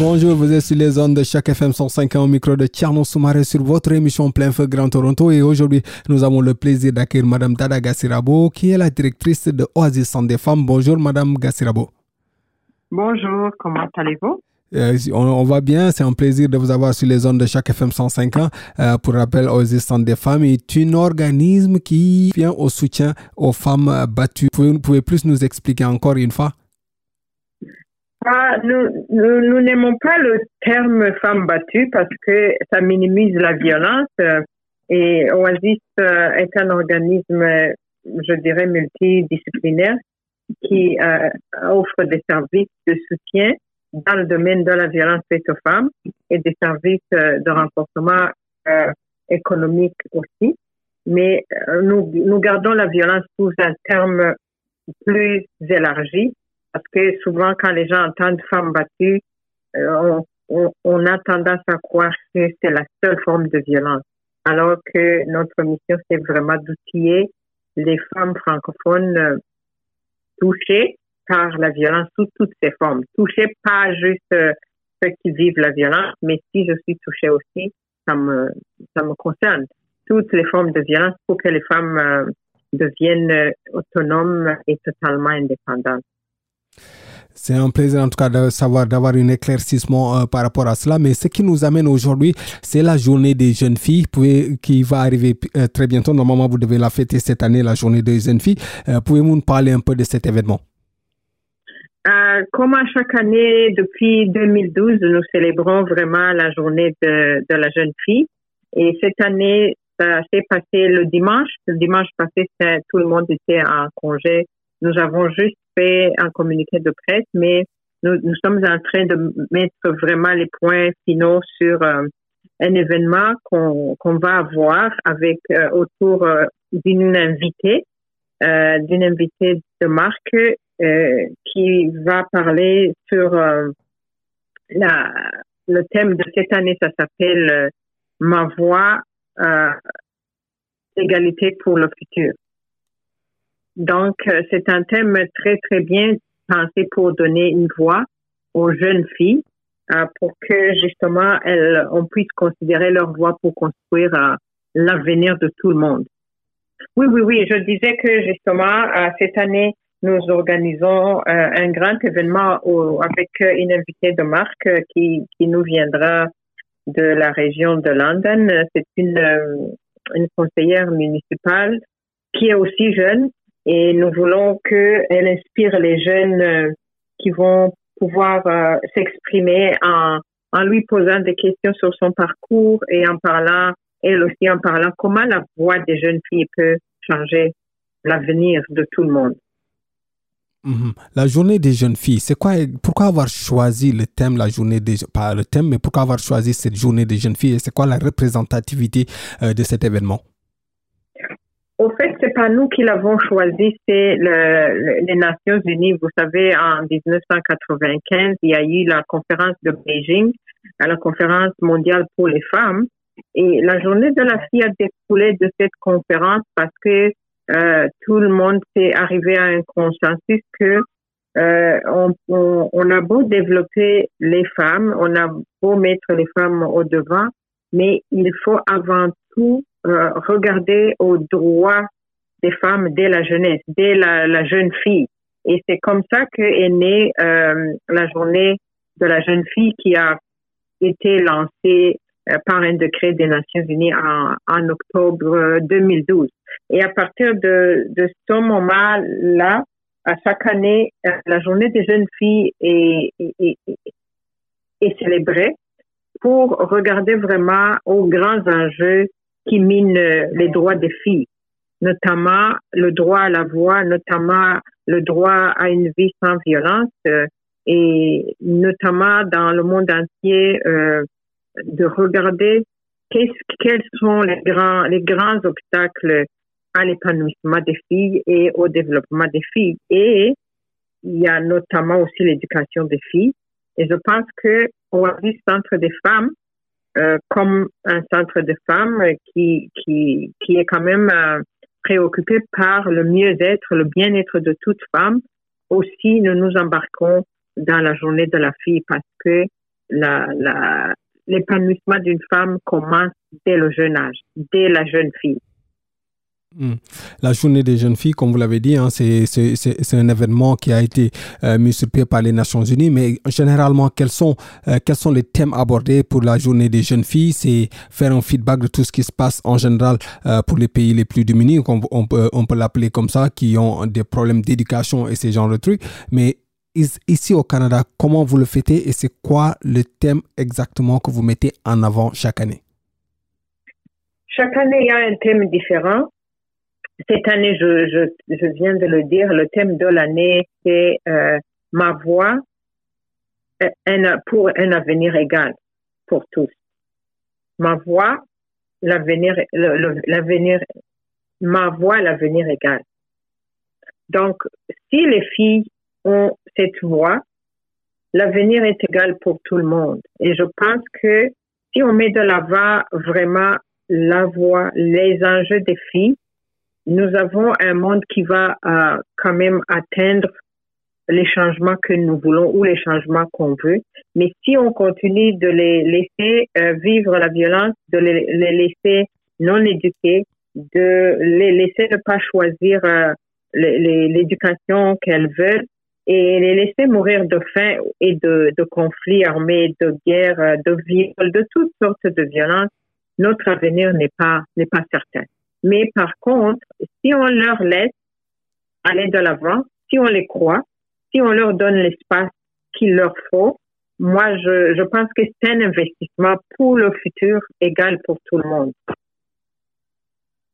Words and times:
Bonjour, 0.00 0.36
vous 0.36 0.52
êtes 0.52 0.60
sur 0.60 0.76
les 0.76 0.96
ondes 0.96 1.14
de 1.14 1.24
chaque 1.24 1.48
FM 1.48 1.72
105 1.72 2.14
au 2.14 2.28
micro 2.28 2.54
de 2.54 2.68
Tierno 2.68 3.02
Soumaré 3.02 3.42
sur 3.42 3.64
votre 3.64 3.90
émission 3.90 4.30
Plein 4.30 4.52
Feu 4.52 4.68
Grand 4.68 4.88
Toronto. 4.88 5.32
Et 5.32 5.42
aujourd'hui, 5.42 5.82
nous 6.08 6.22
avons 6.22 6.40
le 6.40 6.54
plaisir 6.54 6.92
d'accueillir 6.92 7.26
Madame 7.26 7.54
Dada 7.54 7.80
Gassirabo, 7.80 8.48
qui 8.50 8.70
est 8.70 8.78
la 8.78 8.90
directrice 8.90 9.48
de 9.48 9.66
Oasis 9.74 10.08
Centre 10.08 10.28
des 10.28 10.38
Femmes. 10.38 10.64
Bonjour, 10.64 10.96
Madame 11.00 11.34
Gassirabo. 11.34 11.90
Bonjour, 12.92 13.50
comment 13.58 13.88
allez-vous? 13.96 14.40
Euh, 14.76 14.96
on, 15.12 15.42
va 15.42 15.60
bien, 15.60 15.90
c'est 15.90 16.04
un 16.04 16.12
plaisir 16.12 16.48
de 16.48 16.58
vous 16.58 16.70
avoir 16.70 16.94
sur 16.94 17.08
les 17.08 17.26
ondes 17.26 17.40
de 17.40 17.46
chaque 17.46 17.68
FM 17.68 17.90
105 17.90 18.32
euh, 18.78 18.98
pour 18.98 19.14
rappel, 19.14 19.48
Oasis 19.48 19.84
Centre 19.84 20.04
des 20.04 20.14
Femmes 20.14 20.44
est 20.44 20.76
un 20.76 20.92
organisme 20.92 21.80
qui 21.80 22.30
vient 22.36 22.52
au 22.52 22.68
soutien 22.68 23.14
aux 23.36 23.52
femmes 23.52 24.06
battues. 24.08 24.48
Vous 24.54 24.78
pouvez 24.78 25.02
plus 25.02 25.24
nous 25.24 25.42
expliquer 25.42 25.86
encore 25.86 26.16
une 26.16 26.30
fois? 26.30 26.52
Ah, 28.26 28.56
nous, 28.64 29.06
nous, 29.10 29.60
n'aimons 29.60 29.96
pas 30.00 30.18
le 30.18 30.40
terme 30.60 31.14
femme 31.22 31.46
battue 31.46 31.88
parce 31.90 32.08
que 32.26 32.52
ça 32.72 32.80
minimise 32.80 33.34
la 33.34 33.52
violence. 33.52 34.08
Euh, 34.20 34.42
et 34.88 35.30
Oasis 35.30 35.78
euh, 36.00 36.32
est 36.32 36.56
un 36.56 36.70
organisme, 36.70 37.74
je 38.04 38.34
dirais, 38.40 38.66
multidisciplinaire 38.66 39.96
qui 40.62 40.98
euh, 41.00 41.28
offre 41.62 42.04
des 42.04 42.22
services 42.28 42.68
de 42.86 42.96
soutien 43.08 43.52
dans 43.92 44.14
le 44.16 44.26
domaine 44.26 44.64
de 44.64 44.72
la 44.72 44.88
violence 44.88 45.22
faite 45.30 45.48
aux 45.48 45.70
femmes 45.70 45.90
et 46.30 46.38
des 46.38 46.56
services 46.60 47.00
de 47.12 47.50
renforcement 47.50 48.30
économique 49.30 49.96
aussi. 50.12 50.56
Mais 51.06 51.44
nous, 51.82 52.10
nous 52.12 52.38
gardons 52.38 52.72
la 52.72 52.86
violence 52.86 53.24
sous 53.38 53.50
un 53.58 53.72
terme 53.84 54.34
plus 55.06 55.44
élargi 55.60 56.34
parce 56.78 56.88
que 56.92 57.18
souvent, 57.22 57.54
quand 57.60 57.72
les 57.72 57.88
gens 57.88 58.06
entendent 58.06 58.40
femmes 58.50 58.72
battues, 58.72 59.20
euh, 59.76 60.20
on, 60.48 61.06
a 61.06 61.18
tendance 61.18 61.60
à 61.66 61.76
croire 61.82 62.14
que 62.34 62.46
c'est 62.62 62.70
la 62.70 62.84
seule 63.02 63.20
forme 63.24 63.48
de 63.48 63.60
violence. 63.66 64.02
Alors 64.44 64.76
que 64.94 65.28
notre 65.30 65.62
mission, 65.62 65.96
c'est 66.08 66.18
vraiment 66.18 66.56
d'outiller 66.56 67.30
les 67.76 67.96
femmes 68.14 68.34
francophones 68.36 69.16
euh, 69.16 69.36
touchées 70.40 70.96
par 71.26 71.58
la 71.58 71.70
violence 71.70 72.08
sous 72.16 72.26
toutes 72.36 72.52
ses 72.62 72.70
formes. 72.80 73.02
Touchées 73.16 73.52
pas 73.62 73.92
juste 73.94 74.22
euh, 74.32 74.52
ceux 75.02 75.10
qui 75.22 75.32
vivent 75.32 75.58
la 75.58 75.70
violence, 75.70 76.14
mais 76.22 76.40
si 76.54 76.64
je 76.66 76.74
suis 76.84 76.96
touchée 77.04 77.28
aussi, 77.28 77.72
ça 78.06 78.14
me, 78.14 78.50
ça 78.96 79.04
me 79.04 79.14
concerne. 79.14 79.66
Toutes 80.06 80.32
les 80.32 80.44
formes 80.44 80.70
de 80.70 80.80
violence 80.80 81.14
pour 81.26 81.36
que 81.36 81.48
les 81.48 81.60
femmes 81.70 82.32
deviennent 82.72 83.52
autonomes 83.74 84.56
et 84.66 84.78
totalement 84.78 85.30
indépendantes. 85.30 86.04
C'est 87.40 87.54
un 87.54 87.70
plaisir 87.70 88.00
en 88.00 88.08
tout 88.08 88.16
cas 88.18 88.28
de 88.28 88.88
d'avoir 88.88 89.14
un 89.14 89.28
éclaircissement 89.28 90.18
euh, 90.18 90.24
par 90.26 90.42
rapport 90.42 90.66
à 90.66 90.74
cela. 90.74 90.98
Mais 90.98 91.14
ce 91.14 91.28
qui 91.28 91.44
nous 91.44 91.64
amène 91.64 91.86
aujourd'hui, 91.86 92.32
c'est 92.62 92.82
la 92.82 92.96
journée 92.96 93.34
des 93.34 93.52
jeunes 93.52 93.76
filles 93.76 94.06
qui 94.60 94.82
va 94.82 94.98
arriver 94.98 95.34
euh, 95.56 95.68
très 95.68 95.86
bientôt. 95.86 96.12
Normalement, 96.12 96.48
vous 96.48 96.58
devez 96.58 96.78
la 96.78 96.90
fêter 96.90 97.20
cette 97.20 97.44
année, 97.44 97.62
la 97.62 97.76
journée 97.76 98.02
des 98.02 98.18
jeunes 98.18 98.40
filles. 98.40 98.58
Euh, 98.88 99.00
pouvez-vous 99.00 99.36
nous 99.36 99.40
parler 99.40 99.70
un 99.70 99.80
peu 99.80 99.94
de 99.94 100.04
cet 100.04 100.26
événement? 100.26 100.60
comme 102.52 102.72
à 102.72 102.86
chaque 102.94 103.14
année, 103.20 103.74
depuis 103.76 104.30
2012, 104.30 104.98
nous 105.02 105.20
célébrons 105.30 105.82
vraiment 105.82 106.32
la 106.32 106.50
journée 106.52 106.94
de 107.02 107.54
la 107.54 107.68
jeune 107.76 107.92
fille. 108.02 108.26
Et 108.74 108.96
cette 109.02 109.20
année, 109.22 109.76
ça 110.00 110.22
s'est 110.32 110.44
passé 110.48 110.88
le 110.88 111.04
dimanche. 111.04 111.50
Le 111.66 111.76
dimanche 111.76 112.08
passé, 112.16 112.46
tout 112.88 112.96
le 112.96 113.06
monde 113.06 113.26
était 113.28 113.60
en 113.60 113.88
congé. 113.94 114.46
Nous 114.80 114.96
avons 114.98 115.28
juste 115.30 115.56
un 116.18 116.30
communiqué 116.30 116.80
de 116.80 116.92
presse, 117.06 117.26
mais 117.34 117.64
nous, 118.02 118.34
sommes 118.44 118.58
en 118.58 118.78
train 118.78 119.06
de 119.06 119.34
mettre 119.50 119.90
vraiment 120.02 120.32
les 120.32 120.48
points 120.60 120.90
finaux 121.04 121.40
sur 121.56 121.82
euh, 121.82 122.06
un 122.60 122.74
événement 122.74 123.32
qu'on 123.44 124.18
va 124.18 124.38
avoir 124.38 124.90
avec 125.04 125.38
euh, 125.50 125.70
autour 125.70 126.24
euh, 126.24 126.44
d'une 126.72 127.16
invitée, 127.16 127.84
d'une 128.40 129.02
invitée 129.02 129.60
de 129.80 129.86
marque 129.88 130.36
qui 131.44 131.88
va 132.04 132.24
parler 132.30 132.92
sur 133.08 133.30
le 134.70 135.82
thème 135.90 136.14
de 136.14 136.24
cette 136.36 136.52
année, 136.52 136.76
ça 136.80 136.88
s'appelle 136.96 137.70
Ma 138.20 138.48
voix, 138.56 139.00
égalité 140.96 141.56
pour 141.64 141.78
le 141.78 141.88
futur. 141.98 142.32
Donc, 143.78 144.16
euh, 144.26 144.42
c'est 144.50 144.68
un 144.68 144.82
thème 144.82 145.16
très, 145.36 145.56
très 145.70 145.80
bien 145.80 146.16
pensé 146.48 146.88
pour 146.90 147.14
donner 147.14 147.50
une 147.50 147.68
voix 147.78 148.04
aux 148.52 148.72
jeunes 148.72 149.06
filles 149.16 149.44
euh, 149.94 150.04
pour 150.18 150.32
que 150.40 150.74
justement 150.82 151.38
elles, 151.44 151.86
on 151.92 152.04
puisse 152.04 152.30
considérer 152.34 152.90
leur 152.90 153.12
voix 153.12 153.38
pour 153.40 153.54
construire 153.54 154.12
euh, 154.14 154.34
l'avenir 154.74 155.38
de 155.38 155.48
tout 155.58 155.70
le 155.70 155.76
monde. 155.76 156.04
Oui, 156.96 157.06
oui, 157.08 157.20
oui. 157.20 157.46
Je 157.48 157.56
disais 157.58 157.96
que 157.96 158.22
justement 158.22 158.86
cette 159.18 159.38
année 159.38 159.74
nous 160.02 160.20
organisons 160.28 161.20
un 161.26 161.70
grand 161.72 161.98
événement 162.04 162.60
avec 163.00 163.30
une 163.40 163.72
invitée 163.72 164.12
de 164.12 164.22
marque 164.22 164.68
qui, 164.94 165.26
qui 165.36 165.48
nous 165.48 165.62
viendra 165.62 166.26
de 166.86 167.02
la 167.02 167.32
région 167.32 167.76
de 167.76 167.90
London. 167.90 168.46
C'est 168.74 168.86
une, 168.96 169.18
une 170.14 170.28
conseillère 170.36 170.88
municipale 170.92 171.80
qui 172.32 172.48
est 172.48 172.54
aussi 172.54 172.94
jeune 172.94 173.30
et 173.68 173.92
nous 173.92 174.10
voulons 174.10 174.58
qu'elle 174.64 175.28
inspire 175.28 175.78
les 175.78 176.02
jeunes 176.02 176.40
euh, 176.40 176.72
qui 177.18 177.30
vont 177.30 177.70
pouvoir 178.00 178.44
euh, 178.46 178.76
s'exprimer 178.94 179.74
en, 179.82 180.20
lui 180.64 180.86
posant 180.86 181.20
des 181.20 181.34
questions 181.34 181.74
sur 181.74 181.92
son 182.00 182.10
parcours 182.12 182.80
et 182.88 183.06
en 183.06 183.18
parlant, 183.18 183.72
elle 184.02 184.22
aussi 184.24 184.48
en 184.48 184.58
parlant 184.58 184.90
comment 184.96 185.24
la 185.24 185.44
voix 185.58 185.78
des 185.80 185.98
jeunes 185.98 186.20
filles 186.30 186.46
peut 186.56 186.76
changer 187.02 187.52
l'avenir 188.04 188.62
de 188.70 188.86
tout 188.90 189.02
le 189.02 189.12
monde. 189.12 189.34
Mhm. 190.64 190.94
La 191.14 191.26
journée 191.26 191.58
des 191.58 191.74
jeunes 191.74 191.96
filles, 191.96 192.20
c'est 192.20 192.34
quoi 192.34 192.52
Pourquoi 192.82 193.06
avoir 193.06 193.28
choisi 193.28 193.92
le 193.92 194.06
thème, 194.06 194.38
la 194.38 194.48
journée 194.48 194.80
des 194.80 194.96
pas 195.12 195.34
le 195.34 195.44
thème, 195.44 195.68
mais 195.68 195.78
pourquoi 195.78 196.02
avoir 196.02 196.18
choisi 196.18 196.54
cette 196.54 196.74
journée 196.74 197.04
des 197.04 197.18
jeunes 197.18 197.36
filles 197.36 197.56
et 197.56 197.58
c'est 197.58 197.74
quoi 197.74 197.84
la 197.84 197.98
représentativité 197.98 199.04
euh, 199.42 199.52
de 199.52 199.62
cet 199.62 199.84
événement? 199.84 200.22
Au 201.78 201.90
fait, 201.90 202.16
c'est 202.20 202.34
pas 202.34 202.48
nous 202.48 202.68
qui 202.68 202.82
l'avons 202.82 203.18
choisi, 203.18 203.76
c'est 203.88 204.16
le, 204.16 205.04
les 205.06 205.14
Nations 205.14 205.60
Unies. 205.64 205.94
Vous 206.02 206.08
savez, 206.18 206.54
en 206.56 206.82
1995, 206.90 208.36
il 208.42 208.50
y 208.50 208.54
a 208.54 208.62
eu 208.62 208.84
la 208.84 209.04
conférence 209.06 209.54
de 209.62 209.72
Beijing, 209.86 210.32
la 210.80 210.96
conférence 210.96 211.52
mondiale 211.62 212.06
pour 212.16 212.28
les 212.28 212.42
femmes. 212.50 212.86
Et 213.34 213.60
la 213.62 213.80
journée 213.80 214.10
de 214.10 214.22
la 214.22 214.40
fille 214.48 214.62
a 214.62 214.70
découlé 214.78 215.36
de 215.40 215.48
cette 215.58 215.74
conférence 215.80 216.42
parce 216.56 216.72
que 216.82 217.12
euh, 217.50 217.88
tout 218.02 218.18
le 218.18 218.28
monde 218.28 218.60
s'est 218.76 218.92
arrivé 218.94 219.38
à 219.38 219.44
un 219.44 219.62
consensus 219.62 220.42
que 220.58 220.82
euh, 221.36 221.80
on, 221.86 222.14
on, 222.28 222.68
on, 222.72 222.90
a 222.90 223.00
beau 223.00 223.22
développer 223.22 224.08
les 224.18 224.44
femmes, 224.56 224.94
on 224.98 225.14
a 225.14 225.28
beau 225.62 225.76
mettre 225.76 226.12
les 226.12 226.26
femmes 226.36 226.62
au 226.62 226.84
devant, 226.84 227.28
mais 227.72 228.02
il 228.10 228.30
faut 228.44 228.58
avant 228.68 229.08
tout 229.34 229.62
euh, 229.86 230.10
regarder 230.26 230.94
aux 230.98 231.18
droits 231.18 231.86
des 232.42 232.50
femmes 232.52 232.88
dès 232.90 233.08
la 233.08 233.22
jeunesse, 233.22 233.60
dès 233.68 233.94
la, 233.94 234.44
jeune 234.44 234.72
fille. 234.82 235.06
Et 235.44 235.62
c'est 235.68 235.78
comme 235.78 236.02
ça 236.12 236.24
que 236.32 236.42
est 236.42 236.68
née 236.68 237.12
euh, 237.20 237.72
la 237.88 238.08
journée 238.08 238.56
de 239.00 239.06
la 239.06 239.20
jeune 239.20 239.44
fille 239.54 239.72
qui 239.78 239.96
a 239.96 240.18
été 240.80 241.18
lancée 241.18 242.00
euh, 242.28 242.36
par 242.44 242.56
un 242.62 242.74
décret 242.74 243.12
des 243.12 243.26
Nations 243.26 243.64
Unies 243.68 243.94
en, 243.94 244.34
en, 244.48 244.68
octobre 244.68 245.58
2012. 245.62 246.28
Et 246.70 246.82
à 246.82 246.88
partir 246.88 247.34
de, 247.34 247.86
de 247.90 248.08
ce 248.28 248.34
moment-là, 248.34 249.64
à 250.04 250.14
chaque 250.24 250.46
année, 250.46 250.92
la 251.26 251.40
journée 251.40 251.68
des 251.70 251.84
jeunes 251.84 252.06
filles 252.18 252.52
est, 252.60 253.10
est, 253.18 253.58
est 254.80 254.98
célébrée 254.98 255.54
pour 256.20 256.50
regarder 256.56 257.14
vraiment 257.14 257.76
aux 257.84 258.06
grands 258.06 258.42
enjeux 258.46 259.06
qui 259.48 259.60
minent 259.60 259.92
les 259.94 260.48
droits 260.48 260.74
des 260.74 260.90
filles, 261.02 261.26
notamment 261.80 262.52
le 262.72 262.92
droit 262.92 263.20
à 263.20 263.30
la 263.30 263.44
voix, 263.44 263.84
notamment 263.84 264.58
le 264.86 265.02
droit 265.02 265.52
à 265.56 265.68
une 265.68 265.92
vie 265.96 266.12
sans 266.22 266.36
violence. 266.46 266.90
Euh, 267.06 267.26
et 267.66 268.34
notamment 268.40 269.24
dans 269.24 269.52
le 269.52 269.62
monde 269.62 269.90
entier, 269.90 270.58
euh, 270.66 271.04
de 271.64 271.84
regarder 271.84 272.64
quels 273.10 273.82
sont 274.00 274.22
les 274.22 274.40
grands, 274.44 274.84
les 274.84 275.02
grands 275.02 275.38
obstacles 275.44 276.24
à 276.74 276.84
l'épanouissement 276.84 277.60
des 277.66 277.78
filles 277.88 278.22
et 278.26 278.50
au 278.54 278.68
développement 278.68 279.26
des 279.32 279.42
filles. 279.52 279.76
Et 279.90 280.32
il 281.02 281.20
y 281.20 281.28
a 281.28 281.40
notamment 281.40 282.00
aussi 282.00 282.22
l'éducation 282.22 282.84
des 282.84 283.00
filles. 283.10 283.32
Et 283.76 283.86
je 283.88 283.96
pense 284.02 284.24
que 284.42 284.68
Oasis 284.92 285.36
Centre 285.46 285.76
des 285.76 285.92
femmes, 286.06 286.30
euh, 286.98 287.18
comme 287.28 287.68
un 287.84 288.02
centre 288.12 288.40
de 288.40 288.54
femmes 288.66 289.02
qui, 289.32 289.70
qui, 289.74 290.32
qui 290.40 290.56
est 290.56 290.64
quand 290.64 290.80
même 290.80 291.08
euh, 291.12 291.42
préoccupé 291.84 292.40
par 292.52 292.90
le 292.90 293.04
mieux-être, 293.04 293.74
le 293.74 293.84
bien-être 293.84 294.40
de 294.40 294.56
toute 294.60 294.80
femme, 294.94 295.20
aussi 295.70 296.20
nous 296.20 296.34
nous 296.34 296.56
embarquons 296.56 297.24
dans 297.56 297.80
la 297.80 297.94
journée 297.94 298.26
de 298.26 298.38
la 298.38 298.52
fille 298.64 298.82
parce 298.86 299.02
que 299.20 299.44
la, 299.90 300.26
la, 300.38 300.94
l'épanouissement 301.26 301.98
d'une 302.00 302.20
femme 302.30 302.58
commence 302.64 303.12
dès 303.46 303.56
le 303.56 303.70
jeune 303.70 303.96
âge, 303.96 304.18
dès 304.52 304.68
la 304.68 304.84
jeune 304.84 305.10
fille. 305.20 305.38
Hmm. 306.56 306.76
La 307.22 307.34
journée 307.34 307.62
des 307.62 307.76
jeunes 307.76 307.94
filles, 307.94 308.12
comme 308.12 308.32
vous 308.32 308.38
l'avez 308.38 308.58
dit, 308.58 308.76
hein, 308.76 308.88
c'est 308.90 309.92
un 309.92 310.08
événement 310.08 310.56
qui 310.56 310.72
a 310.72 310.80
été 310.80 311.10
euh, 311.44 311.58
mis 311.58 311.74
sur 311.74 311.90
pied 311.90 312.06
par 312.06 312.22
les 312.22 312.32
Nations 312.32 312.64
Unies. 312.64 312.90
Mais 312.90 313.18
généralement, 313.26 313.90
quels 313.90 314.08
sont, 314.08 314.34
euh, 314.66 314.78
quels 314.84 314.96
sont 314.96 315.12
les 315.12 315.24
thèmes 315.24 315.52
abordés 315.52 316.02
pour 316.02 316.22
la 316.22 316.38
journée 316.38 316.70
des 316.70 316.82
jeunes 316.82 317.04
filles? 317.04 317.34
C'est 317.34 317.68
faire 317.90 318.12
un 318.12 318.22
feedback 318.22 318.60
de 318.60 318.66
tout 318.66 318.82
ce 318.82 318.90
qui 318.90 319.02
se 319.02 319.12
passe 319.12 319.42
en 319.44 319.58
général 319.58 319.98
euh, 320.24 320.40
pour 320.40 320.56
les 320.56 320.68
pays 320.68 320.94
les 320.94 321.04
plus 321.04 321.24
démunis, 321.24 321.60
on, 321.68 322.06
peut, 322.06 322.30
on 322.32 322.46
peut 322.46 322.56
l'appeler 322.56 322.88
comme 322.88 323.10
ça, 323.10 323.28
qui 323.28 323.58
ont 323.58 323.84
des 323.84 324.04
problèmes 324.04 324.40
d'éducation 324.40 325.06
et 325.06 325.16
ces 325.16 325.32
genres 325.32 325.50
de 325.50 325.58
trucs. 325.58 325.82
Mais 326.10 326.38
ici 327.06 327.34
au 327.34 327.42
Canada, 327.42 327.84
comment 327.98 328.24
vous 328.24 328.38
le 328.38 328.46
faites 328.46 328.70
et 328.70 328.92
c'est 328.92 329.12
quoi 329.22 329.54
le 329.62 329.84
thème 329.84 330.22
exactement 330.38 330.98
que 330.98 331.10
vous 331.10 331.22
mettez 331.22 331.52
en 331.66 331.82
avant 331.82 332.12
chaque 332.14 332.40
année? 332.40 332.62
Chaque 334.28 334.56
année, 334.56 334.78
il 334.80 334.86
y 334.86 334.90
a 334.90 334.96
un 334.96 335.16
thème 335.20 335.50
différent. 335.50 336.08
Cette 337.06 337.28
année, 337.28 337.56
je, 337.56 337.86
je, 338.28 338.46
viens 338.54 338.74
de 338.74 338.86
le 338.86 339.04
dire, 339.04 339.28
le 339.28 339.46
thème 339.48 339.76
de 339.76 339.86
l'année, 339.86 340.48
c'est 340.64 340.98
euh, 341.08 341.38
ma 341.72 341.92
voix 341.92 342.38
pour 344.26 344.50
un 344.56 344.72
avenir 344.72 345.14
égal 345.16 345.54
pour 346.06 346.24
tous. 346.32 346.50
Ma 347.58 347.74
voix, 347.74 348.18
l'avenir, 348.82 349.36
l'avenir, 349.52 350.60
ma 351.40 351.70
voix, 351.70 352.00
l'avenir 352.00 352.48
égal. 352.48 352.82
Donc, 354.08 354.42
si 354.90 355.04
les 355.06 355.24
filles 355.34 355.64
ont 356.04 356.36
cette 356.56 356.80
voix, 356.82 357.20
l'avenir 358.12 358.64
est 358.64 358.82
égal 358.88 359.18
pour 359.18 359.40
tout 359.44 359.56
le 359.56 359.64
monde. 359.64 360.00
Et 360.20 360.34
je 360.34 360.44
pense 360.56 360.82
que 361.02 361.28
si 361.72 361.82
on 361.82 361.92
met 361.92 362.10
de 362.10 362.20
l'avant 362.20 362.82
vraiment 362.92 363.56
la 363.88 364.24
voix, 364.24 364.70
les 364.74 365.22
enjeux 365.22 365.60
des 365.60 365.76
filles, 365.90 366.16
nous 366.88 367.14
avons 367.14 367.52
un 367.60 367.74
monde 367.74 368.02
qui 368.08 368.22
va 368.22 368.56
euh, 368.64 368.96
quand 369.16 369.34
même 369.34 369.60
atteindre 369.68 370.28
les 371.10 371.26
changements 371.26 371.76
que 371.82 371.92
nous 371.92 372.18
voulons 372.18 372.50
ou 372.50 372.64
les 372.64 372.76
changements 372.76 373.26
qu'on 373.30 373.54
veut. 373.62 373.80
Mais 374.14 374.32
si 374.42 374.56
on 374.56 374.72
continue 374.72 375.34
de 375.34 375.48
les 375.48 375.84
laisser 375.84 376.48
euh, 376.56 376.72
vivre 376.82 377.16
la 377.18 377.28
violence, 377.28 377.74
de 377.92 377.98
les, 377.98 378.24
laisser 378.52 379.04
non 379.38 379.58
éduqués, 379.58 380.24
de 380.54 381.18
les 381.20 381.52
laisser 381.52 381.88
ne 381.90 381.98
pas 381.98 382.18
choisir 382.30 382.80
euh, 382.84 383.12
l'éducation 383.52 384.96
qu'elles 385.02 385.30
veulent, 385.38 385.66
et 386.06 386.40
les 386.40 386.54
laisser 386.54 386.86
mourir 386.86 387.26
de 387.26 387.38
faim 387.52 387.76
et 388.00 388.14
de, 388.14 388.50
de 388.56 388.64
conflits 388.64 389.26
armés, 389.26 389.74
de 389.78 389.94
guerres, 390.06 390.56
de 390.64 390.74
viols, 390.86 391.32
de 391.32 391.44
toutes 391.50 391.72
sortes 391.82 392.06
de 392.06 392.22
violences, 392.22 392.70
notre 393.18 393.46
avenir 393.46 393.92
n'est 393.92 394.10
pas, 394.16 394.40
n'est 394.56 394.64
pas 394.64 394.84
certain. 394.90 395.26
Mais 395.62 395.90
par 395.94 396.12
contre, 396.20 396.60
si 396.80 397.12
on 397.14 397.26
leur 397.26 397.62
laisse 397.62 397.92
aller 398.84 399.08
de 399.08 399.18
l'avant, 399.18 399.62
si 399.88 399.98
on 399.98 400.04
les 400.04 400.26
croit, 400.26 400.62
si 401.12 401.20
on 401.20 401.32
leur 401.32 401.54
donne 401.54 401.76
l'espace 401.76 402.30
qu'il 402.74 402.94
leur 402.94 403.14
faut, 403.30 403.58
moi, 403.98 404.36
je, 404.36 404.74
je 404.76 404.82
pense 404.84 405.08
que 405.16 405.22
c'est 405.24 405.50
un 405.50 405.60
investissement 405.60 406.36
pour 406.56 406.76
le 406.76 406.92
futur 407.02 407.40
égal 407.60 407.98
pour 408.04 408.18
tout 408.26 408.38
le 408.38 408.48
monde. 408.48 408.72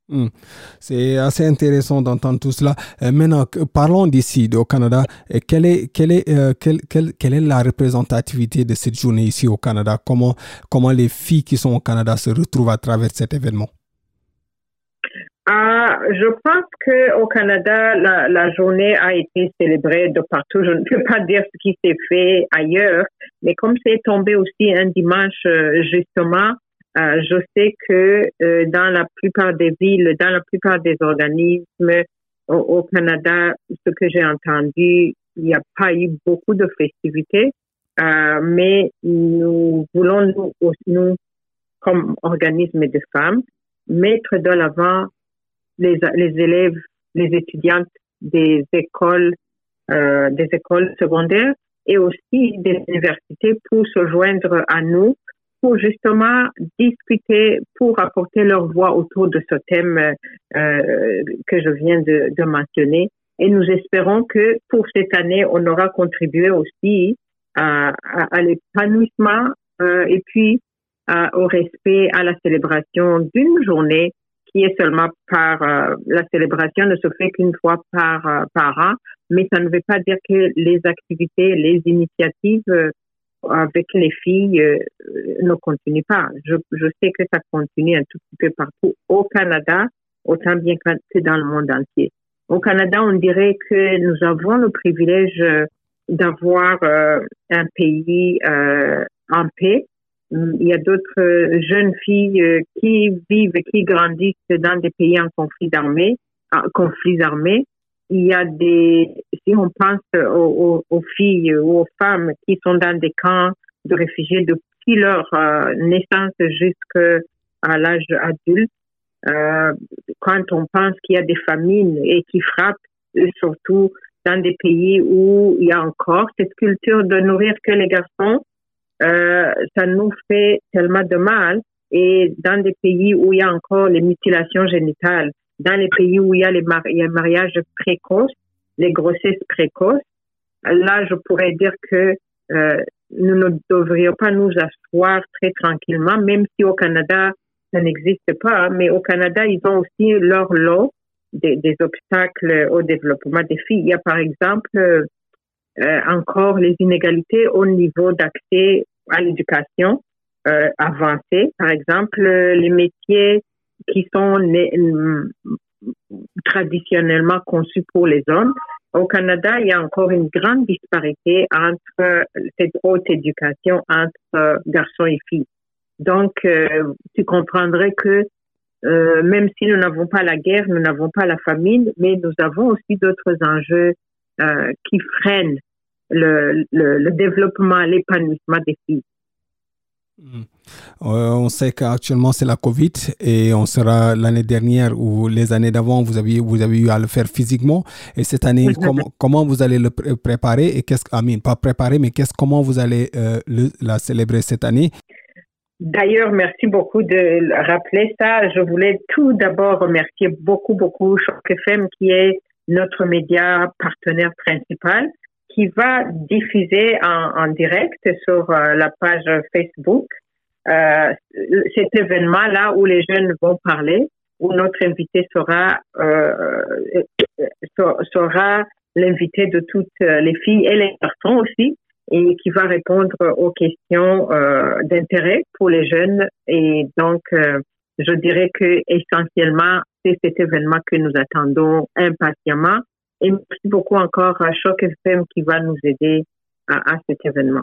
Hmm. 0.09 0.27
C'est 0.81 1.17
assez 1.17 1.47
intéressant 1.47 2.03
d'entendre 2.03 2.39
tout 2.39 2.53
cela. 2.53 2.75
Euh, 3.03 3.11
maintenant, 3.11 3.47
parlons 3.73 4.07
d'ici, 4.07 4.51
au 4.55 4.65
Canada. 4.67 5.05
quelle, 5.49 5.65
est, 5.65 5.89
quelle, 5.89 6.13
est, 6.13 6.29
euh, 6.29 6.53
quelle, 6.59 6.81
quelle, 6.83 7.15
quelle, 7.15 7.33
est 7.33 7.41
la 7.41 7.63
représentativité 7.63 8.67
de 8.67 8.75
cette 8.75 8.99
journée 9.01 9.23
ici 9.23 9.49
au 9.49 9.57
Canada? 9.57 9.99
Comment, 10.05 10.35
comment 10.71 10.91
les 10.91 11.09
filles 11.09 11.45
qui 11.45 11.57
sont 11.57 11.75
au 11.75 11.81
Canada 11.81 12.19
se 12.19 12.29
retrouvent 12.29 12.69
à 12.69 12.77
travers 12.77 13.11
cet 13.13 13.33
événement? 13.33 13.69
Ah, 15.47 15.99
je 16.11 16.27
pense 16.43 16.65
que 16.81 17.21
au 17.21 17.27
Canada, 17.27 17.95
la, 17.97 18.29
la, 18.29 18.51
journée 18.55 18.97
a 18.97 19.15
été 19.15 19.51
célébrée 19.61 20.09
de 20.09 20.23
partout. 20.31 20.65
Je 20.65 20.71
ne 20.71 20.85
peux 20.85 21.03
pas 21.05 21.21
dire 21.21 21.43
ce 21.53 21.59
qui 21.61 21.77
s'est 21.85 21.97
fait 22.09 22.47
ailleurs, 22.51 23.05
mais 23.43 23.55
comme 23.55 23.75
c'est 23.85 24.01
tombé 24.05 24.37
aussi 24.37 24.75
un 24.75 24.87
dimanche 24.87 25.45
euh, 25.45 25.83
justement, 25.83 26.55
euh, 26.97 27.21
je 27.29 27.37
sais 27.57 27.75
que 27.89 28.23
euh, 28.43 28.65
dans 28.69 28.89
la 28.91 29.05
plupart 29.17 29.53
des 29.55 29.73
villes, 29.81 30.15
dans 30.19 30.31
la 30.31 30.41
plupart 30.41 30.81
des 30.81 30.97
organismes 31.01 32.05
au, 32.47 32.83
Canada, 32.85 33.55
ce 33.69 33.91
que 33.91 34.09
j'ai 34.09 34.25
entendu, 34.25 35.15
il 35.37 35.43
n'y 35.43 35.55
a 35.55 35.61
pas 35.77 35.93
eu 35.93 36.11
beaucoup 36.25 36.55
de 36.55 36.69
festivités, 36.79 37.51
euh, 38.01 38.41
mais 38.43 38.91
nous 39.03 39.87
voulons, 39.93 40.53
nous, 40.61 40.73
nous, 40.87 41.17
comme 41.81 42.15
organisme 42.23 42.87
de 42.87 43.01
femmes, 43.13 43.43
mettre 43.89 44.37
de 44.37 44.51
l'avant 44.51 45.07
les, 45.79 45.99
les 46.15 46.43
élèves, 46.43 46.77
les 47.15 47.37
étudiantes 47.37 47.89
des 48.21 48.65
écoles, 48.73 49.35
euh, 49.91 50.31
des 50.31 50.49
écoles 50.53 50.95
secondaires 50.99 51.55
et 51.87 51.99
aussi 51.99 52.53
des 52.59 52.83
universités 52.89 53.55
pour 53.69 53.87
se 53.87 54.07
joindre 54.07 54.65
à 54.69 54.81
nous 54.81 55.17
pour 55.61 55.79
justement 55.79 56.49
discuter, 56.79 57.59
pour 57.77 57.99
apporter 57.99 58.45
leur 58.45 58.71
voix 58.71 58.95
autour 58.95 59.29
de 59.29 59.41
ce 59.49 59.57
thème 59.67 59.99
euh, 60.57 61.23
que 61.47 61.59
je 61.59 61.71
viens 61.71 62.03
de, 62.03 62.35
de, 62.37 62.45
mentionner. 62.45 63.09
Et 63.39 63.49
nous 63.49 63.63
espérons 63.63 64.25
que 64.25 64.59
pour 64.69 64.85
cette 64.95 65.17
année, 65.17 65.47
on 65.47 65.67
aura 65.67 65.89
contribué 65.89 66.51
aussi 66.51 67.17
à, 67.57 67.95
à, 68.05 68.43
l'épanouissement 68.43 69.49
euh, 69.81 70.05
et 70.07 70.23
puis 70.27 70.61
au 71.09 71.47
respect, 71.47 72.09
à 72.13 72.25
la 72.25 72.35
célébration 72.43 73.29
d'une 73.35 73.63
journée 73.65 74.13
qui 74.55 74.63
est 74.63 74.75
seulement 74.79 75.09
par 75.29 75.63
euh, 75.63 75.97
la 76.07 76.23
célébration 76.33 76.87
ne 76.87 76.97
se 76.97 77.09
fait 77.19 77.31
qu'une 77.31 77.55
fois 77.61 77.83
par 77.91 78.27
euh, 78.27 78.45
par 78.55 78.79
an, 78.79 78.95
mais 79.31 79.49
ça 79.53 79.61
ne 79.61 79.69
veut 79.69 79.83
pas 79.87 79.99
dire 80.07 80.17
que 80.29 80.51
les 80.57 80.81
activités, 80.85 81.57
les 81.57 81.83
initiatives 81.87 82.63
euh, 82.69 82.91
avec 83.51 83.87
les 83.95 84.11
filles 84.23 84.61
euh, 84.61 84.79
ne 85.43 85.55
continue 85.55 86.05
pas. 86.07 86.29
Je, 86.45 86.55
je, 86.73 86.87
sais 87.03 87.11
que 87.19 87.25
ça 87.33 87.41
continue 87.51 87.97
un 87.97 88.03
tout 88.09 88.19
petit 88.19 88.37
peu 88.39 88.51
partout 88.57 88.95
au 89.09 89.25
Canada, 89.25 89.87
autant 90.25 90.57
bien 90.57 90.77
que 90.85 91.19
dans 91.19 91.37
le 91.37 91.45
monde 91.45 91.71
entier. 91.71 92.11
Au 92.49 92.61
Canada, 92.61 93.03
on 93.03 93.15
dirait 93.15 93.57
que 93.69 93.99
nous 93.99 94.17
avons 94.23 94.57
le 94.57 94.71
privilège 94.71 95.41
euh, 95.41 95.65
d'avoir 96.09 96.79
un 96.83 97.65
pays 97.75 98.39
en 98.45 99.47
paix. 99.57 99.87
Il 100.35 100.67
y 100.67 100.73
a 100.73 100.79
d'autres 100.79 101.61
jeunes 101.69 101.95
filles 102.05 102.63
qui 102.81 103.11
vivent, 103.31 103.53
qui 103.73 103.85
grandissent 103.85 104.35
dans 104.51 104.81
des 104.81 104.91
pays 104.91 105.21
en 105.21 105.29
conflit 105.37 105.71
armé, 105.73 106.17
conflits 106.73 107.23
armés. 107.23 107.65
Il 108.11 108.27
y 108.27 108.35
a 108.35 108.45
des, 108.45 109.09
si 109.33 109.55
on 109.55 109.71
pense 109.71 110.01
aux, 110.15 111.03
filles 111.17 111.57
ou 111.57 111.81
aux 111.81 111.87
femmes 112.01 112.33
qui 112.47 112.59
sont 112.65 112.75
dans 112.75 112.99
des 112.99 113.13
camps 113.23 113.51
de 113.85 113.95
réfugiés 113.95 114.45
depuis 114.45 114.97
leur 114.97 115.29
euh, 115.35 115.75
naissance 115.77 116.33
jusqu'à 116.39 117.77
l'âge 117.79 118.05
adulte, 118.21 118.71
euh, 119.29 119.73
quand 120.19 120.53
on 120.53 120.67
pense 120.73 120.95
qu'il 121.03 121.17
y 121.17 121.19
a 121.19 121.23
des 121.23 121.37
famines 121.47 121.99
et 122.05 122.25
qui 122.31 122.41
frappent, 122.41 122.77
surtout 123.37 123.93
dans 124.27 124.41
des 124.41 124.57
pays 124.59 125.01
où 125.01 125.57
il 125.61 125.69
y 125.69 125.73
a 125.73 125.81
encore 125.81 126.27
cette 126.39 126.55
culture 126.55 127.05
de 127.05 127.21
nourrir 127.21 127.55
que 127.63 127.73
les 127.73 127.87
garçons, 127.87 128.45
euh, 129.03 129.53
ça 129.77 129.87
nous 129.87 130.11
fait 130.29 130.61
tellement 130.73 131.03
de 131.03 131.17
mal. 131.17 131.61
Et 131.91 132.35
dans 132.39 132.61
des 132.61 132.75
pays 132.83 133.15
où 133.15 133.33
il 133.33 133.39
y 133.39 133.43
a 133.43 133.53
encore 133.53 133.89
les 133.89 134.01
mutilations 134.01 134.67
génitales, 134.67 135.31
dans 135.61 135.79
les 135.79 135.89
pays 135.97 136.19
où 136.19 136.35
il 136.35 136.41
y 136.41 136.45
a 136.45 136.51
les 136.51 136.63
mariages 136.63 137.61
précoces, 137.77 138.33
les 138.79 138.93
grossesses 138.93 139.43
précoces, 139.49 140.03
là, 140.65 141.05
je 141.07 141.15
pourrais 141.15 141.53
dire 141.53 141.73
que 141.91 142.15
euh, 142.53 142.83
nous 143.11 143.35
ne 143.37 143.51
devrions 143.71 144.15
pas 144.19 144.31
nous 144.31 144.51
asseoir 144.51 145.23
très 145.41 145.53
tranquillement, 145.53 146.19
même 146.19 146.47
si 146.57 146.65
au 146.65 146.75
Canada, 146.75 147.31
ça 147.73 147.81
n'existe 147.81 148.33
pas, 148.41 148.71
mais 148.71 148.91
au 148.91 149.01
Canada, 149.01 149.47
ils 149.47 149.61
ont 149.65 149.79
aussi 149.79 150.13
leur 150.19 150.53
lot 150.53 150.93
des, 151.33 151.57
des, 151.57 151.77
obstacles 151.81 152.69
au 152.71 152.83
développement 152.83 153.43
des 153.49 153.59
filles. 153.67 153.81
Il 153.81 153.89
y 153.89 153.95
a 153.95 153.99
par 153.99 154.19
exemple 154.19 155.07
encore 156.09 156.59
les 156.59 156.77
inégalités 156.79 157.49
au 157.49 157.67
niveau 157.67 158.13
d'accès 158.13 158.85
à 159.11 159.21
l'éducation 159.21 160.03
euh, 160.47 160.69
avancée. 160.79 161.53
Par 161.59 161.71
exemple, 161.71 162.21
les 162.21 162.71
métiers 162.71 163.43
qui 163.93 164.07
sont 164.15 164.39
traditionnellement 166.45 167.41
conçus 167.45 167.85
pour 167.93 168.07
les 168.07 168.23
hommes. 168.29 168.55
Au 168.93 169.07
Canada, 169.07 169.59
il 169.61 169.67
y 169.67 169.73
a 169.73 169.83
encore 169.83 170.11
une 170.11 170.29
grande 170.29 170.67
disparité 170.67 171.47
entre 171.53 172.27
cette 172.59 172.73
haute 172.83 173.09
éducation 173.11 173.83
entre 173.89 174.61
garçons 174.67 175.07
et 175.07 175.19
filles. 175.29 175.47
Donc, 175.99 176.33
euh, 176.45 176.95
tu 177.15 177.25
comprendrais 177.25 177.93
que 177.97 178.25
euh, 178.85 179.23
même 179.23 179.49
si 179.59 179.67
nous 179.67 179.77
n'avons 179.77 180.07
pas 180.07 180.23
la 180.23 180.37
guerre, 180.37 180.69
nous 180.69 180.79
n'avons 180.79 181.11
pas 181.11 181.27
la 181.27 181.39
famine, 181.39 181.91
mais 181.97 182.17
nous 182.23 182.33
avons 182.39 182.69
aussi 182.69 182.97
d'autres 183.01 183.37
enjeux 183.41 183.95
euh, 184.41 184.73
qui 184.89 184.99
freinent 185.23 185.59
le, 186.11 186.65
le, 186.73 186.99
le 186.99 187.11
développement, 187.13 187.83
l'épanouissement 187.85 188.59
des 188.67 188.77
filles. 188.87 189.03
Mm. 190.17 190.43
on 191.01 191.49
sait 191.49 191.73
qu'actuellement 191.73 192.31
c'est 192.31 192.45
la 192.45 192.55
Covid 192.55 192.93
et 193.19 193.53
on 193.53 193.67
sera 193.67 194.15
l'année 194.15 194.45
dernière 194.45 194.97
ou 194.97 195.27
les 195.27 195.53
années 195.53 195.73
d'avant 195.73 196.05
vous 196.05 196.17
avez 196.19 196.39
vous 196.39 196.63
avez 196.63 196.79
eu 196.79 196.89
à 196.89 197.01
le 197.01 197.09
faire 197.09 197.27
physiquement 197.27 197.83
et 198.17 198.23
cette 198.23 198.45
année 198.45 198.69
comment, 198.81 199.11
comment 199.19 199.45
vous 199.45 199.61
allez 199.61 199.81
le 199.81 199.91
préparer 199.91 200.67
et 200.67 200.83
qu'est-ce 200.85 201.03
pas 201.43 201.57
préparer 201.57 201.99
mais 201.99 202.13
qu'est-ce 202.13 202.33
comment 202.33 202.63
vous 202.63 202.79
allez 202.79 203.11
euh, 203.17 203.41
le, 203.49 203.71
la 203.81 203.99
célébrer 203.99 204.41
cette 204.41 204.63
année? 204.63 204.91
D'ailleurs, 205.81 206.31
merci 206.31 206.69
beaucoup 206.69 207.03
de 207.03 207.53
rappeler 207.67 208.15
ça. 208.21 208.49
Je 208.51 208.61
voulais 208.61 209.01
tout 209.09 209.33
d'abord 209.33 209.81
remercier 209.81 210.29
beaucoup, 210.29 210.75
beaucoup 210.75 211.19
Choc 211.19 211.41
FM 211.51 211.89
qui 211.99 212.11
est 212.11 212.39
notre 212.69 213.05
média 213.05 213.73
partenaire 213.81 214.31
principal 214.47 215.09
qui 215.55 215.69
va 215.69 216.05
diffuser 216.11 216.99
en, 217.03 217.49
direct 217.49 218.03
sur 218.25 218.51
euh, 218.51 218.75
la 218.75 218.91
page 219.01 219.25
Facebook 219.55 220.07
euh, 220.69 221.13
cet 221.75 221.95
événement-là 221.95 222.73
où 222.75 222.85
les 222.87 223.03
jeunes 223.09 223.35
vont 223.41 223.59
parler, 223.63 224.09
où 224.41 224.53
notre 224.53 224.85
invité 224.85 225.27
sera 225.33 225.79
euh, 225.99 226.65
sera 228.13 228.65
l'invité 228.97 229.47
de 229.47 229.61
toutes 229.69 229.89
les 230.01 230.35
filles 230.45 230.67
et 230.67 230.77
les 230.77 230.97
garçons 231.03 231.43
aussi, 231.43 231.77
et 232.11 232.37
qui 232.37 232.51
va 232.51 232.63
répondre 232.63 233.17
aux 233.37 233.51
questions 233.51 234.29
d'intérêt 234.85 235.43
pour 235.59 235.69
les 235.69 235.87
jeunes. 235.87 236.29
Et 236.47 236.87
donc, 236.97 237.23
je 237.33 238.15
dirais 238.15 238.51
que 238.55 238.81
essentiellement, 238.87 239.81
c'est 240.05 240.19
cet 240.23 240.39
événement 240.39 240.79
que 240.87 240.97
nous 240.97 241.13
attendons 241.17 241.89
impatiemment. 241.97 242.79
Et 243.25 243.31
merci 243.31 243.65
beaucoup 243.65 243.97
encore 243.97 244.37
à 244.43 244.53
Choc 244.53 244.83
FM 244.83 245.25
qui 245.35 245.41
va 245.41 245.59
nous 245.61 245.77
aider 245.83 246.25
à, 246.69 246.95
à 246.95 246.99
cet 247.09 247.19
événement. 247.25 247.63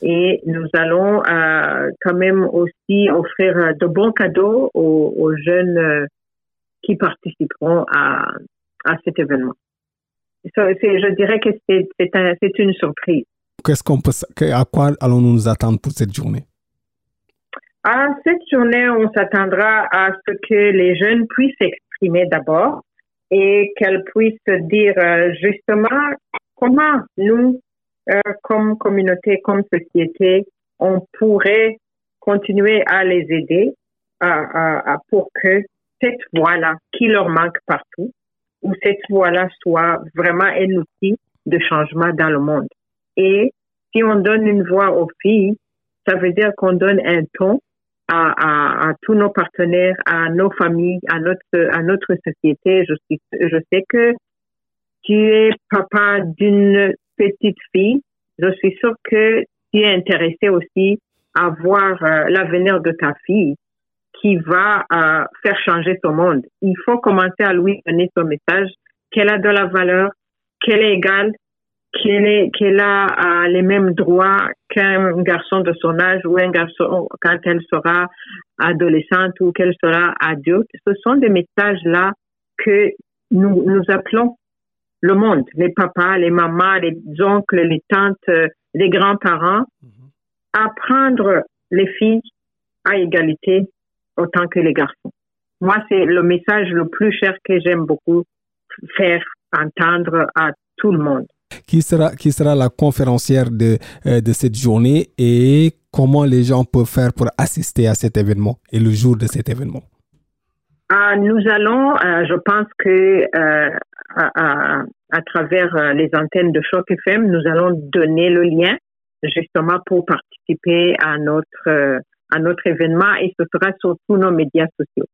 Et 0.00 0.40
nous 0.46 0.68
allons 0.74 1.22
euh, 1.24 1.90
quand 2.02 2.14
même 2.14 2.44
aussi 2.44 3.10
offrir 3.10 3.74
de 3.74 3.86
bons 3.86 4.12
cadeaux 4.12 4.70
aux, 4.72 5.12
aux 5.16 5.36
jeunes 5.36 5.76
euh, 5.76 6.06
qui 6.82 6.94
participeront 6.94 7.84
à, 7.92 8.28
à 8.84 8.96
cet 9.04 9.18
événement. 9.18 9.54
je 10.44 11.14
dirais 11.14 11.40
que 11.40 11.50
c'est 11.66 12.16
un, 12.16 12.34
une 12.58 12.74
surprise. 12.74 13.24
Qu'est-ce 13.64 13.82
qu'on 13.82 14.00
peut, 14.00 14.12
à 14.52 14.64
quoi 14.70 14.90
allons-nous 15.00 15.32
nous 15.32 15.48
attendre 15.48 15.80
pour 15.80 15.90
cette 15.90 16.14
journée? 16.14 16.44
À 17.82 18.08
cette 18.24 18.42
journée, 18.52 18.88
on 18.88 19.10
s'attendra 19.12 19.88
à 19.90 20.10
ce 20.12 20.32
que 20.48 20.54
les 20.54 20.96
jeunes 20.96 21.26
puissent 21.26 21.56
s'exprimer 21.60 22.26
d'abord 22.26 22.82
et 23.30 23.72
qu'elles 23.76 24.04
puissent 24.04 24.38
dire 24.46 24.94
euh, 24.98 25.32
justement 25.40 26.12
comment 26.54 27.00
nous, 27.16 27.60
euh, 28.10 28.20
comme 28.42 28.76
communauté, 28.78 29.40
comme 29.42 29.62
société, 29.72 30.46
on 30.78 31.00
pourrait 31.18 31.76
continuer 32.20 32.82
à 32.86 33.04
les 33.04 33.26
aider 33.28 33.72
pour 35.10 35.28
que 35.34 35.62
cette 36.00 36.20
voie-là 36.32 36.74
qui 36.92 37.06
leur 37.08 37.28
manque 37.28 37.58
partout, 37.66 38.10
ou 38.62 38.72
cette 38.82 39.00
voie-là 39.10 39.48
soit 39.60 40.00
vraiment 40.14 40.44
un 40.44 40.70
outil 40.76 41.18
de 41.46 41.58
changement 41.58 42.12
dans 42.14 42.30
le 42.30 42.40
monde. 42.40 42.68
Et 43.16 43.52
si 43.92 44.02
on 44.02 44.16
donne 44.16 44.46
une 44.46 44.66
voix 44.66 44.90
aux 44.90 45.08
filles, 45.20 45.56
ça 46.06 46.16
veut 46.16 46.32
dire 46.32 46.52
qu'on 46.56 46.72
donne 46.72 47.00
un 47.04 47.22
ton 47.34 47.60
à, 48.08 48.88
à, 48.88 48.94
tous 49.02 49.14
nos 49.14 49.30
partenaires, 49.30 49.96
à 50.06 50.28
nos 50.30 50.50
familles, 50.50 51.00
à 51.08 51.20
notre, 51.20 51.76
à 51.76 51.82
notre 51.82 52.14
société. 52.24 52.84
Je, 52.88 52.94
suis, 53.06 53.20
je 53.32 53.58
sais 53.72 53.84
que 53.88 54.14
tu 55.02 55.14
es 55.14 55.50
papa 55.70 56.20
d'une 56.38 56.94
petite 57.16 57.58
fille. 57.72 58.02
Je 58.38 58.50
suis 58.52 58.76
sûre 58.76 58.94
que 59.04 59.42
tu 59.72 59.80
es 59.80 59.94
intéressé 59.94 60.48
aussi 60.48 60.98
à 61.34 61.48
voir 61.48 62.02
euh, 62.02 62.28
l'avenir 62.28 62.80
de 62.80 62.92
ta 62.92 63.14
fille 63.26 63.56
qui 64.20 64.36
va 64.36 64.84
euh, 64.92 65.24
faire 65.42 65.58
changer 65.64 65.98
ton 66.02 66.12
monde. 66.12 66.42
Il 66.62 66.74
faut 66.84 66.98
commencer 66.98 67.42
à 67.42 67.52
lui 67.52 67.80
donner 67.86 68.10
son 68.16 68.24
message, 68.24 68.70
qu'elle 69.10 69.30
a 69.30 69.38
de 69.38 69.48
la 69.48 69.66
valeur, 69.66 70.10
qu'elle 70.60 70.80
est 70.80 70.94
égale, 70.94 71.32
qu'elle 72.02 72.80
a 72.80 73.46
les 73.48 73.62
mêmes 73.62 73.92
droits 73.92 74.48
qu'un 74.68 75.22
garçon 75.22 75.60
de 75.60 75.72
son 75.80 75.98
âge 75.98 76.20
ou 76.24 76.36
un 76.38 76.50
garçon 76.50 77.08
quand 77.20 77.38
elle 77.44 77.60
sera 77.72 78.08
adolescente 78.58 79.38
ou 79.40 79.52
qu'elle 79.52 79.74
sera 79.82 80.14
adulte. 80.20 80.68
Ce 80.86 80.94
sont 81.02 81.16
des 81.16 81.28
messages-là 81.28 82.12
que 82.58 82.90
nous, 83.30 83.62
nous 83.64 83.82
appelons 83.88 84.36
le 85.00 85.14
monde, 85.14 85.44
les 85.54 85.70
papas, 85.70 86.18
les 86.18 86.30
mamans, 86.30 86.74
les 86.74 86.96
oncles, 87.20 87.62
les 87.62 87.82
tantes, 87.88 88.50
les 88.74 88.88
grands-parents, 88.88 89.64
à 90.52 90.68
prendre 90.76 91.42
les 91.70 91.86
filles 91.98 92.22
à 92.84 92.96
égalité 92.96 93.62
autant 94.16 94.46
que 94.46 94.60
les 94.60 94.72
garçons. 94.72 95.10
Moi, 95.60 95.76
c'est 95.88 96.04
le 96.04 96.22
message 96.22 96.70
le 96.70 96.88
plus 96.88 97.12
cher 97.12 97.34
que 97.44 97.58
j'aime 97.60 97.84
beaucoup 97.84 98.24
faire 98.96 99.24
entendre 99.56 100.26
à 100.34 100.50
tout 100.76 100.92
le 100.92 100.98
monde. 100.98 101.26
Qui 101.66 101.82
sera, 101.82 102.14
qui 102.16 102.32
sera 102.32 102.54
la 102.54 102.68
conférencière 102.68 103.50
de, 103.50 103.78
euh, 104.06 104.20
de 104.20 104.32
cette 104.32 104.56
journée 104.56 105.08
et 105.18 105.72
comment 105.92 106.24
les 106.24 106.42
gens 106.42 106.64
peuvent 106.64 106.86
faire 106.86 107.12
pour 107.12 107.28
assister 107.38 107.86
à 107.86 107.94
cet 107.94 108.16
événement 108.16 108.58
et 108.72 108.78
le 108.78 108.90
jour 108.90 109.16
de 109.16 109.26
cet 109.26 109.48
événement? 109.48 109.82
Ah, 110.90 111.16
nous 111.16 111.40
allons, 111.48 111.96
euh, 111.96 112.24
je 112.28 112.34
pense 112.44 112.66
que 112.78 113.24
euh, 113.34 113.70
à, 114.16 114.82
à, 115.12 115.22
travers 115.22 115.94
les 115.94 116.10
antennes 116.14 116.52
de 116.52 116.60
Choc 116.62 116.84
FM, 116.90 117.26
nous 117.26 117.42
allons 117.46 117.70
donner 117.92 118.28
le 118.30 118.42
lien 118.42 118.76
justement 119.22 119.78
pour 119.86 120.04
participer 120.04 120.94
à 121.02 121.16
notre 121.18 122.00
à 122.34 122.38
notre 122.38 122.66
événement 122.66 123.14
et 123.20 123.32
ce 123.38 123.44
sera 123.52 123.72
sur 123.80 123.96
tous 124.08 124.16
nos 124.16 124.30
médias 124.30 124.66
sociaux. 124.78 125.06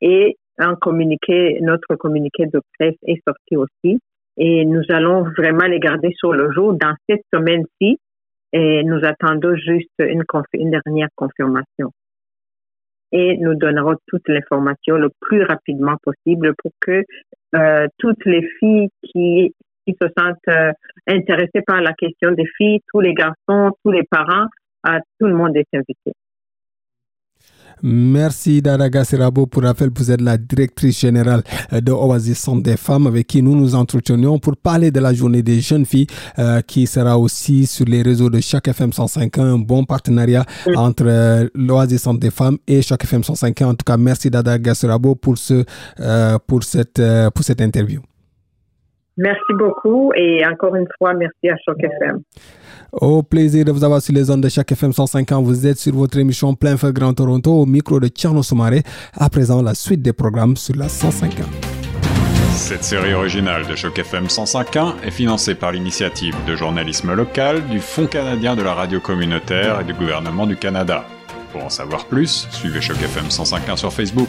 Et 0.00 0.36
un 0.58 0.74
communiqué, 0.76 1.58
notre 1.60 1.96
communiqué 1.96 2.46
de 2.46 2.60
presse 2.78 2.96
est 3.06 3.20
sorti 3.26 3.56
aussi 3.56 4.00
et 4.36 4.64
nous 4.64 4.82
allons 4.88 5.22
vraiment 5.22 5.66
les 5.66 5.78
garder 5.78 6.12
sur 6.16 6.32
le 6.32 6.52
jour 6.52 6.72
dans 6.74 6.94
cette 7.08 7.22
semaine-ci 7.32 7.98
et 8.52 8.82
nous 8.84 9.04
attendons 9.04 9.56
juste 9.56 9.90
une, 9.98 10.22
une 10.54 10.70
dernière 10.70 11.08
confirmation. 11.16 11.90
Et 13.12 13.36
nous 13.38 13.54
donnerons 13.54 13.94
toute 14.06 14.26
l'information 14.28 14.96
le 14.96 15.10
plus 15.20 15.44
rapidement 15.44 15.96
possible 16.02 16.54
pour 16.58 16.72
que 16.80 17.04
euh, 17.54 17.86
toutes 17.98 18.24
les 18.24 18.42
filles 18.58 18.88
qui, 19.02 19.54
qui 19.86 19.96
se 20.00 20.08
sentent 20.18 20.48
euh, 20.48 20.72
intéressées 21.06 21.62
par 21.66 21.80
la 21.80 21.92
question 21.92 22.32
des 22.32 22.46
filles, 22.56 22.80
tous 22.88 23.00
les 23.00 23.14
garçons, 23.14 23.70
tous 23.84 23.92
les 23.92 24.04
parents, 24.10 24.48
euh, 24.88 24.98
tout 25.20 25.26
le 25.26 25.34
monde 25.34 25.56
est 25.56 25.68
invité. 25.72 26.12
Merci 27.86 28.62
Dada 28.62 29.04
Serabo 29.04 29.46
pour 29.46 29.62
rappel. 29.62 29.90
Vous 29.94 30.10
êtes 30.10 30.22
la 30.22 30.38
directrice 30.38 31.00
générale 31.00 31.42
de 31.70 31.92
Oasis 31.92 32.38
Centre 32.38 32.62
des 32.62 32.78
femmes 32.78 33.06
avec 33.06 33.26
qui 33.26 33.42
nous 33.42 33.54
nous 33.54 33.74
entretenions 33.74 34.38
pour 34.38 34.56
parler 34.56 34.90
de 34.90 35.00
la 35.00 35.12
journée 35.12 35.42
des 35.42 35.60
jeunes 35.60 35.84
filles 35.84 36.06
euh, 36.38 36.62
qui 36.62 36.86
sera 36.86 37.18
aussi 37.18 37.66
sur 37.66 37.84
les 37.84 38.00
réseaux 38.00 38.30
de 38.30 38.40
chaque 38.40 38.68
FM 38.68 38.90
105 38.90 39.36
un 39.36 39.58
bon 39.58 39.84
partenariat 39.84 40.46
entre 40.76 41.04
euh, 41.06 41.46
l'Oasis 41.54 42.00
Centre 42.00 42.20
des 42.20 42.30
femmes 42.30 42.56
et 42.66 42.80
chaque 42.80 43.04
FM 43.04 43.22
105 43.22 43.60
En 43.60 43.74
tout 43.74 43.84
cas, 43.84 43.98
merci 43.98 44.30
Dada 44.30 44.58
Gasserabo 44.58 45.14
pour 45.14 45.36
ce 45.36 45.62
euh, 46.00 46.38
pour 46.46 46.64
cette 46.64 47.02
pour 47.34 47.44
cette 47.44 47.60
interview. 47.60 48.00
Merci 49.16 49.52
beaucoup 49.56 50.12
et 50.16 50.44
encore 50.46 50.74
une 50.74 50.88
fois 50.98 51.14
merci 51.14 51.48
à 51.48 51.54
Choc 51.64 51.76
FM. 51.78 52.20
Au 52.92 53.22
plaisir 53.22 53.64
de 53.64 53.72
vous 53.72 53.84
avoir 53.84 54.00
sur 54.00 54.14
les 54.14 54.30
ondes 54.30 54.40
de 54.40 54.48
chaque 54.48 54.70
FM 54.70 54.92
150. 54.92 55.44
Vous 55.44 55.66
êtes 55.66 55.78
sur 55.78 55.94
votre 55.94 56.18
émission 56.18 56.54
Plein 56.54 56.76
Feu 56.76 56.92
Grand 56.92 57.12
Toronto 57.12 57.52
au 57.52 57.66
micro 57.66 58.00
de 58.00 58.08
Tcherno 58.08 58.42
Soumaré. 58.42 58.82
À 59.12 59.28
présent, 59.30 59.62
la 59.62 59.74
suite 59.74 60.02
des 60.02 60.12
programmes 60.12 60.56
sur 60.56 60.76
la 60.76 60.88
150. 60.88 61.46
Cette 62.54 62.84
série 62.84 63.14
originale 63.14 63.66
de 63.66 63.74
Choc 63.74 63.98
FM 63.98 64.26
105.1 64.26 65.02
est 65.04 65.10
financée 65.10 65.56
par 65.56 65.72
l'initiative 65.72 66.36
de 66.46 66.54
journalisme 66.54 67.12
local 67.12 67.66
du 67.66 67.80
Fonds 67.80 68.06
canadien 68.06 68.54
de 68.54 68.62
la 68.62 68.74
radio 68.74 69.00
communautaire 69.00 69.80
et 69.80 69.84
du 69.84 69.92
gouvernement 69.92 70.46
du 70.46 70.56
Canada. 70.56 71.04
Pour 71.52 71.64
en 71.64 71.68
savoir 71.68 72.06
plus, 72.06 72.48
suivez 72.52 72.80
Choc 72.80 72.96
FM 73.02 73.26
105.1 73.26 73.76
sur 73.76 73.92
Facebook. 73.92 74.28